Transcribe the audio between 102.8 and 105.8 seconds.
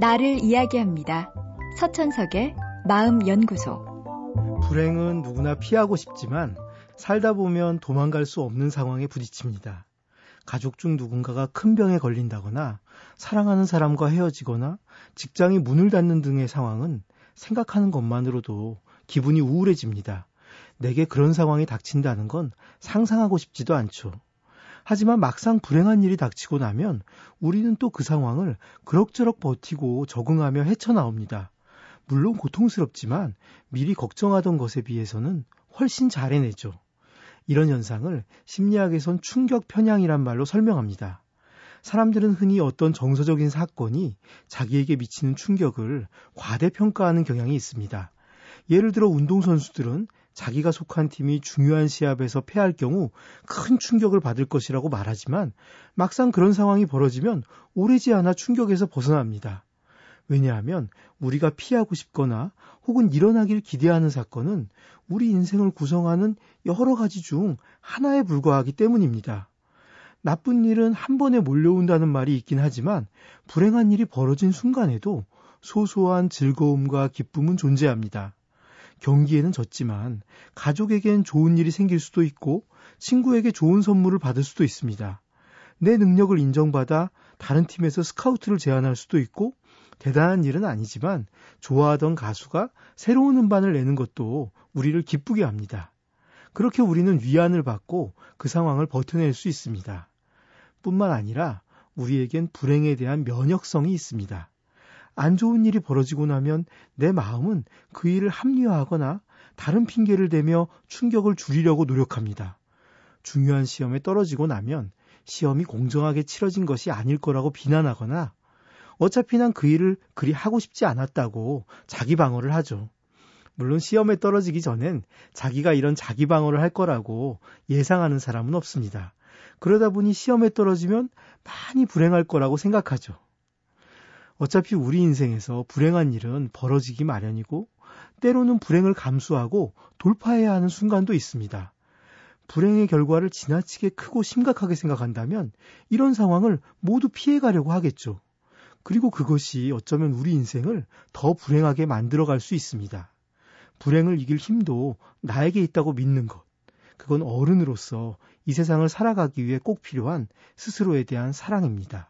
대한 면역성이 있습니다. 안 좋은 일이